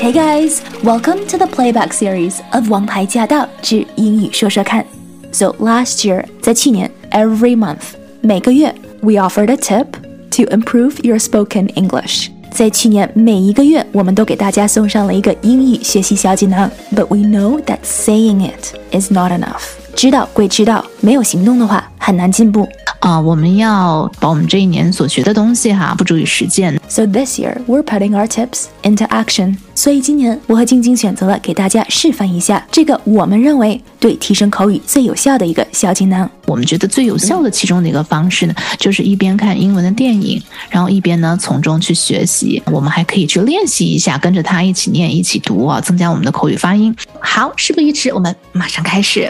[0.00, 4.82] Hey guys, welcome to the playback series of《王牌驾到之英语说说看》。
[5.32, 9.86] So last year，在去年，every month，每个月，we offered a tip
[10.30, 12.28] to improve your spoken English。
[12.50, 16.70] 在去年每一个月，我们都给大家送上了一个英语学习小锦囊。
[16.94, 19.62] But we know that saying it is not enough。
[19.99, 22.65] 知道归知道，没有行动的话，很难进步。
[23.01, 26.79] 啊，我们要把我们这一年所学的东西哈，付诸于实践。
[26.87, 29.57] So this year we're putting our tips into action。
[29.75, 36.29] 所以今年我和晶晶选择了给大家示范一下这个我们认为对提升口语最有效的一个小锦囊。
[36.45, 42.63] 我们觉得最有效的其中的一个方式呢，就是一边看英文的电影，然后一边呢从中去学习。
[42.67, 46.95] 我们还可以去练习一下，跟着他一起念、一起读啊，增加我们的口语发音。
[47.19, 49.29] 好，事不宜迟，我们马上开始。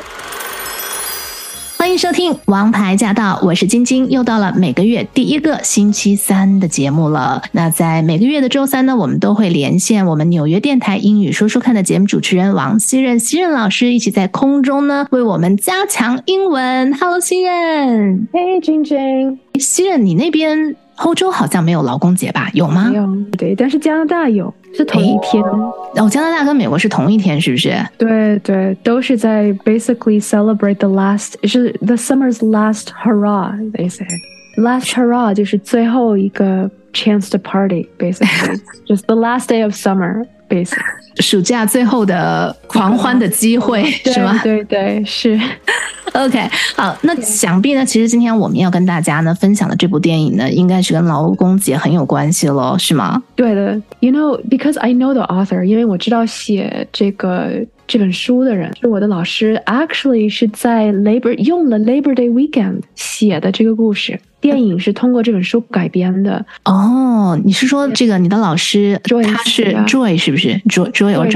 [1.90, 7.42] 欢迎收听《王牌驾到》，我是晶晶，又到了每个月第一个星期三的节目了。
[7.52, 16.94] 那在每个月的周三呢，我们都会连线我们纽约电台英语说说看的节目主持人王希任，希任老师一起在空中呢为我们加强英文。
[16.94, 18.28] Hello，希任。
[18.32, 19.40] Hey，晶晶。
[19.60, 22.50] 希任，你那边欧洲好像没有劳工节吧？
[22.54, 22.92] 有吗？
[22.94, 23.08] 有，
[23.38, 24.54] 对，但是加拿大有。
[24.72, 25.44] 是同一天
[25.96, 27.76] 哦，加拿大跟美国是同一天，是不是？
[27.98, 34.06] 对对，都是在 basically celebrate the last 是 the summer's last hurrah，they say
[34.58, 39.74] last hurrah 就是最后一个 chance to party，basically just the last day of
[41.20, 44.40] 暑假最后的狂欢的机会 是吗？
[44.44, 45.40] 对对是。
[46.14, 46.40] OK，
[46.76, 53.22] 好，那想必呢，其实今天我们要跟大家呢分享的这部电影呢，应该是跟劳工节很有关系喽，是吗？
[53.36, 66.46] 对的，You know because I know the author，因为我知道写这个这本书的人是我的老师，actually 是在 Labor 用了 Labor Day weekend 写的这个故事，电影是通过这本书改编的。
[66.66, 71.28] 哦，你是说这个你的老师他是 Joy 是不是？Joy Joy or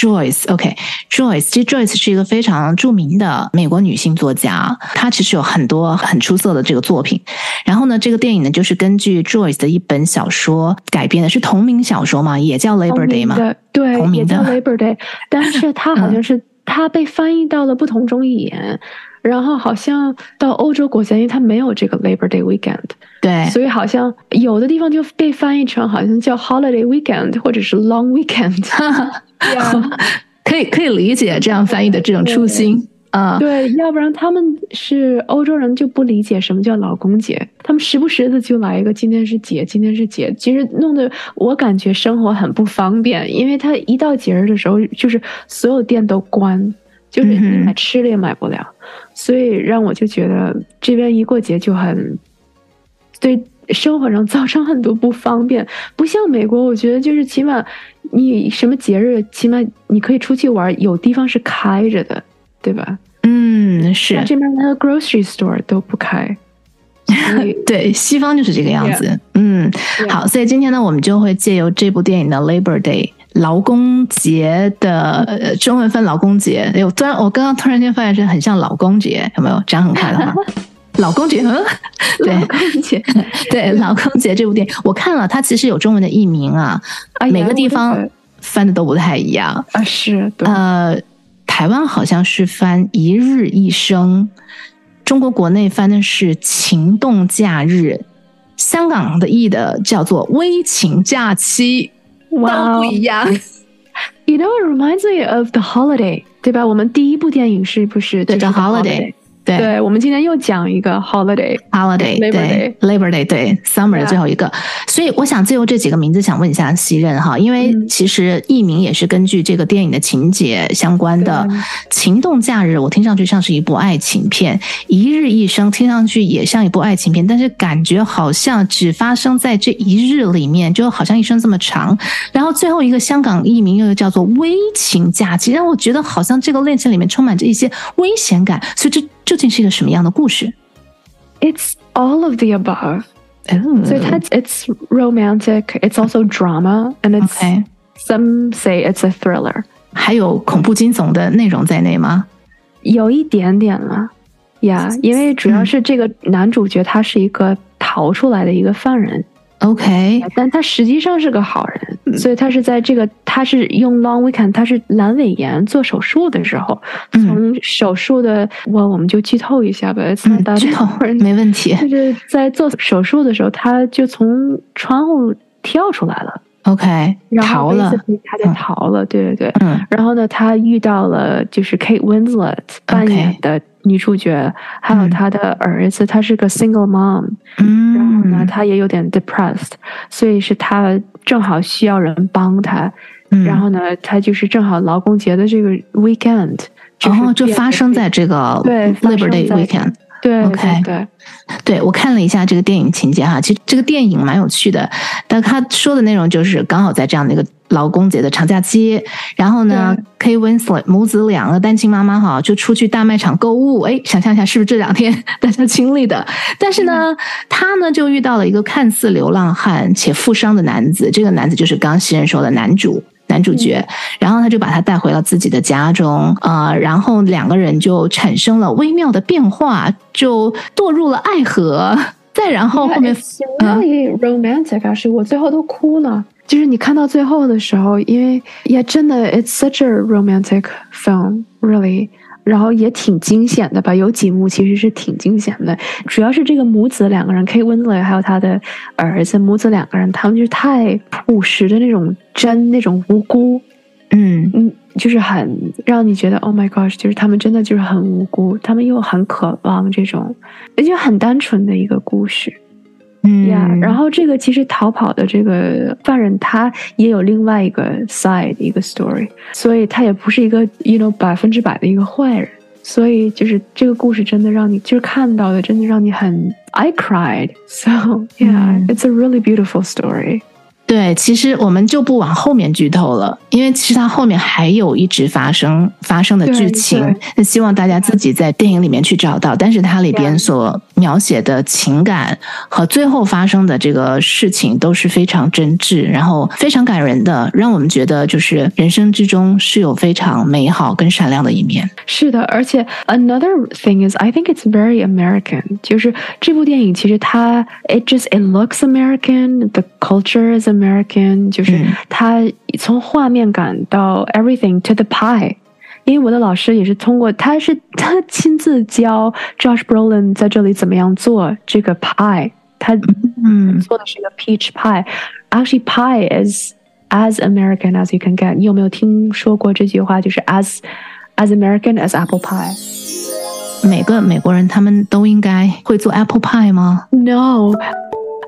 [0.00, 7.20] Joy？Joyce，OK，Joyce，其实 Joyce 是一个非常著名的美国女性作家，她其实有很多很出色的这个作品。
[7.66, 13.36] 然后呢，这个电影呢，就是根据 Joyce 的一本小说改编的，是同名小说嘛，也叫 Labor Day 嘛，
[13.72, 14.96] 对，也叫 Labor Day，
[15.28, 18.80] 但是它好像是它被翻译到了不同种语言。
[19.22, 22.78] 然后好像到欧洲国家，因为它没有这个 Labor Day weekend，
[23.20, 28.66] 对，所以好像有的地方就被翻译成好像叫 Holiday weekend 或者是 Long weekend，
[30.44, 33.38] 可以可以理解这样翻译的这种初心啊。
[33.38, 46.74] 对，要不然他们是欧洲人就不理解什么叫老公节，他们时不时的就来一个今天是节，今天是节，其实弄得我感觉生活很不方便，因为他一到节日的时候，就是所有店都关。
[47.10, 48.66] 就是你买吃的也买不了，
[49.14, 52.18] 所以让我就觉得这边一过节就很
[53.18, 55.66] 对生活上造成很多不方便。
[55.96, 57.64] 不像美国，我觉得就是起码
[58.12, 62.22] 你什么节日，起码你可以出去玩，有地方是开着的，
[62.62, 62.98] 对吧？
[63.24, 64.22] 嗯，是。
[64.24, 66.36] 这边连 grocery store 都不开。
[67.66, 69.18] 对，西方就是这个样子。
[69.34, 69.68] 嗯，
[70.08, 73.10] 好，所以今天呢，我们就会借由这部电影的 Labor Day。
[73.34, 79.62] 劳工节的呃中文分劳工节，哎，我突然我刚刚突然间发现是很像老公节，有没有？
[79.66, 80.34] 讲很快的话，
[80.98, 81.64] 老公节，嗯，
[82.18, 83.02] 对，老公节，
[83.50, 86.80] 对，老公节这部电影我看了，它其实有中文的译名啊，
[87.30, 87.96] 每个地方
[88.40, 89.64] 翻的都不太一样。
[89.72, 90.98] 啊，是，呃，
[91.46, 94.28] 台湾好像是翻一日一生，
[95.04, 98.00] 中国国内翻的是情动假日，
[98.56, 101.92] 香港的译的叫做微情假期。
[102.29, 103.27] 都不一样。
[104.25, 106.65] You know, it reminds me of the holiday，对吧？
[106.65, 109.13] 我们第一部电影是不是对 The Holiday？
[109.42, 114.50] 对，我们今天又讲一个 holiday，holiday，对，Labor Day，对，Summer 的最后一个。
[114.86, 121.48] 所以我想借由这几个名字，想问一下西任哈，因为其实艺名也是根据这个电影的情节相关的。
[121.90, 124.56] 情动假日，我听上去像是一部爱情片；
[124.86, 131.98] 一日一生，听上去也像一部爱情片，但是感觉好像只发生在这一日里面，就好像一生这么长。
[132.30, 138.62] 然后最后一个香港艺名又叫做微情假期，让我觉得好像这个恋情里面充满着一些危险感。
[138.76, 139.02] 所以这。
[139.29, 140.53] 究竟是一个什么样的故事？
[141.41, 143.03] It's all of the above.
[143.47, 145.79] So it's it's romantic.
[145.81, 147.63] It's also drama, and it's okay.
[147.95, 149.63] some say it's a thriller.
[149.93, 152.25] 还有恐怖惊悚的内容在内吗？
[152.81, 154.09] 有一点点了
[154.61, 159.23] 呀，因为主要是这个男主角他是一个逃出来的一个犯人，
[159.60, 166.80] OK，但他实际上是个好人，所以他是在这个他是用 long weekend，他是阑尾炎做手术的时候，
[167.12, 170.02] 从手术的我我们就剧透一下吧，
[170.56, 170.86] 剧透
[171.20, 171.74] 没问题。
[171.88, 176.40] 就是在做手术的时候，他就从窗户跳出来了。
[176.64, 177.90] OK，逃了，
[178.24, 179.04] 他就逃了。
[179.06, 179.80] 对对对，嗯。
[179.90, 187.28] 然后呢，他遇到了就是 Kate Winslet 扮演的女主角，还有她的儿子，她是个 single mom。
[187.58, 187.94] 嗯。
[187.94, 189.72] 然后呢，她也有点 depressed，
[190.08, 192.92] 所以是她正好需要人帮她。
[193.30, 193.44] 嗯。
[193.44, 196.58] 然后呢，她就是正好劳工节的这个 weekend，
[197.00, 199.94] 然后就发生在这个对 Labor Day weekend。
[200.20, 201.06] 对，OK，对，
[201.64, 204.88] 对我看了一下这个电影情节哈，其实这个电影蛮有趣的，
[205.26, 209.02] 但他说的内容就是刚好在这样的一个劳工节的长假期，
[209.36, 216.26] 然后呢，K Winslet 母子两个单亲妈妈哈就出去大卖场购物，哎，想象一下是不是这两天大家经历的？
[216.58, 217.16] 但是呢，
[217.48, 223.02] 他呢就遇到了一个看似流浪汉且负伤的男子，这个男子就是刚新人说的男主。
[223.40, 223.82] 男主角，
[224.18, 231.96] 然后他就把他带回了自己的家中，啊，然后两个人就产生了微妙的变化，就堕入了爱河。
[232.32, 233.14] 再然后后面
[233.58, 236.22] ，really romantic 啊，是我最后都哭了。
[236.46, 242.08] 就是你看到最后的时候，因为也真的，it's such a romantic film，really。
[242.44, 245.76] 然后也挺惊险的吧，有几幕其实是挺惊险的，
[246.06, 248.60] 主要是这个母子两个人，Kate Winslet 还有他的
[248.96, 253.60] 儿子，母子两个人，他们就是太朴实的那种真，那种无辜，
[254.10, 260.34] 嗯嗯，就是很让你觉得 Oh my gosh，就是他们真的就是很无辜，他们又很渴望这种，
[260.76, 262.52] 而且很单纯的一个故事。
[263.22, 272.48] 嗯呀，然后这个其实逃跑的这个犯人他也有另外一个 side 一个 story，所以他也不是一个 you know 百分之百的一个坏人，
[272.82, 277.90] 所以就是这个故事真的让你就是看到的真的让你很 I cried，so
[278.38, 280.40] yeah，it's a really beautiful story。
[280.90, 289.54] 对，其实我们就不往后面剧透了，因为其实它后面还有一直发生发生的剧情，那希望大家自己在电影里面去找到。
[289.54, 292.36] 但是它里边所描写的情感
[292.68, 301.88] 和最后发生的这个事情都是非常真挚，然后非常感人的，让我们觉得就是人生之中是有非常美好跟闪亮的一面。
[302.04, 310.68] 是的，而且 another thing is I think it's very American，就是这部电影其实它 it just it looks American，the culture is。
[310.68, 310.79] American
[311.51, 311.79] 就是
[312.09, 312.41] 他
[312.79, 315.55] 从画面感到 everything to the pie，
[316.03, 322.93] 因为我的老师也是通过他是他亲自教 Josh Brolin 在这里怎么样做这个 pie，他
[323.43, 326.73] 嗯做的是一个 peach pie。Actually, pie is
[327.09, 328.55] as American as you can get。
[328.55, 330.19] 你有没有听说过这句话？
[330.19, 330.79] 就是 as
[331.37, 332.73] as American as apple pie。
[333.87, 337.07] 每个美国人他们都应该会做 apple pie 吗？
[337.11, 337.71] No。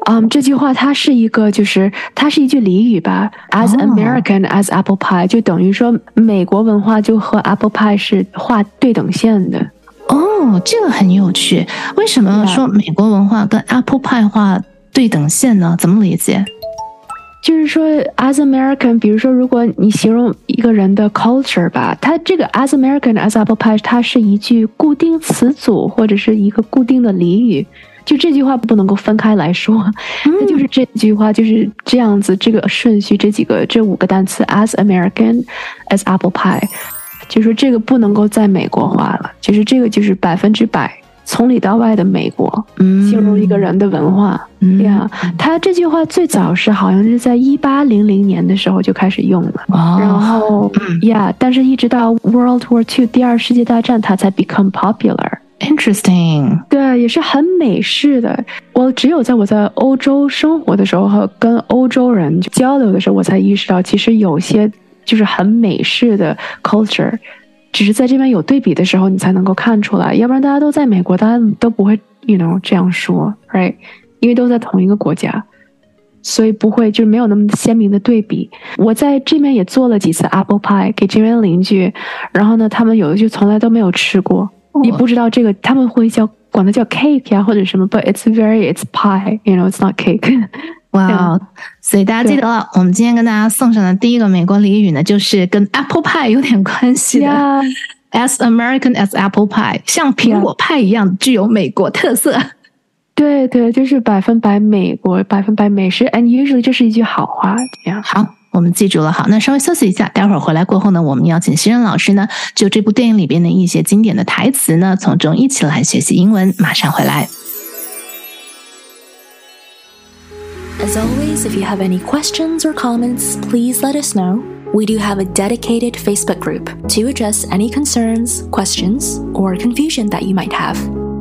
[0.07, 3.31] 嗯，这句话它是一个，就是它是一句俚语吧。
[3.51, 9.71] As American as apple pie，就等于说美国文化就和 apple pie 是画对等线的。
[10.09, 11.67] 哦，这个很有趣。
[11.97, 14.61] 为什么说美国文化跟 apple pie 画
[14.93, 15.77] 对等线呢？
[15.79, 16.45] 怎么理解？
[17.45, 17.85] 就是说
[18.17, 27.67] ，as American，比如说，如果你形容一个人的 culture 吧，它这个 as American as apple pie，它是一句固定词组或者是一个固定的俚语。
[28.05, 29.85] 就这句话不能够分开来说，
[30.25, 35.45] 那就是这句话就是这样子，这个顺序，这几个这五个单词，as American
[35.89, 36.63] as apple pie，
[37.29, 40.93] 就是这个不能够在美国化了，就是这个就是百分之百
[41.25, 44.41] 从里到外的美国，形容一个人的文化。
[44.81, 50.71] 呀，他这句话最早是好像是在一八零零年的时候就开始用了，然后
[51.03, 55.39] 呀，但是一直到 World War Two 第二世界大战，它才 become popular。
[55.63, 58.45] Interesting，对，也是很美式的。
[58.73, 64.71] 我只有在我在欧洲生活的时候和跟欧洲人交流的时候，我才意识到，其实有些
[65.05, 67.17] 就是很美式的 culture，
[67.71, 70.15] 只是在这边有对比的时候，你才能够看出来。
[70.15, 73.77] 要不然大家都在美国，大家都不会，you know 这样说，right？
[74.19, 75.45] 因为都在同一个国家，
[76.23, 78.51] 所以不会就是没有那么鲜明的对比。
[78.79, 81.93] 我在这边也做了几次 apple pie 给这边邻居，
[82.33, 84.51] 然后呢，他们有的就从来都没有吃过。
[84.81, 90.49] 你不知道这个，他们会叫管它叫 cake 呀，或者什么，but it's very it's pie，you know it's not cake。
[90.93, 91.39] 哇，
[91.81, 97.27] 所以大家记得了，我们今天跟大家送上的第一个美国俚语呢，就是跟 apple pie 有点关系的
[98.11, 102.39] ，as American as apple pie，像苹果派一样具有美国特色。
[103.15, 107.57] 对对，就是百分百美国，百分百美食，and usually 这是一句好话。
[108.03, 108.27] 好。
[108.53, 116.55] 我们记住了，好，那稍微休息一下，待会儿回来过后呢，我们邀请新人老师呢，就这部电影里边的一些经典的台词呢，从中一起来学习英文。
[116.59, 117.29] 马上回来。
[120.81, 124.43] A As always, if you have any questions or comments, please let us know.
[124.75, 130.23] We do have a dedicated Facebook group to address any concerns, questions, or confusion that
[130.23, 130.77] you might have.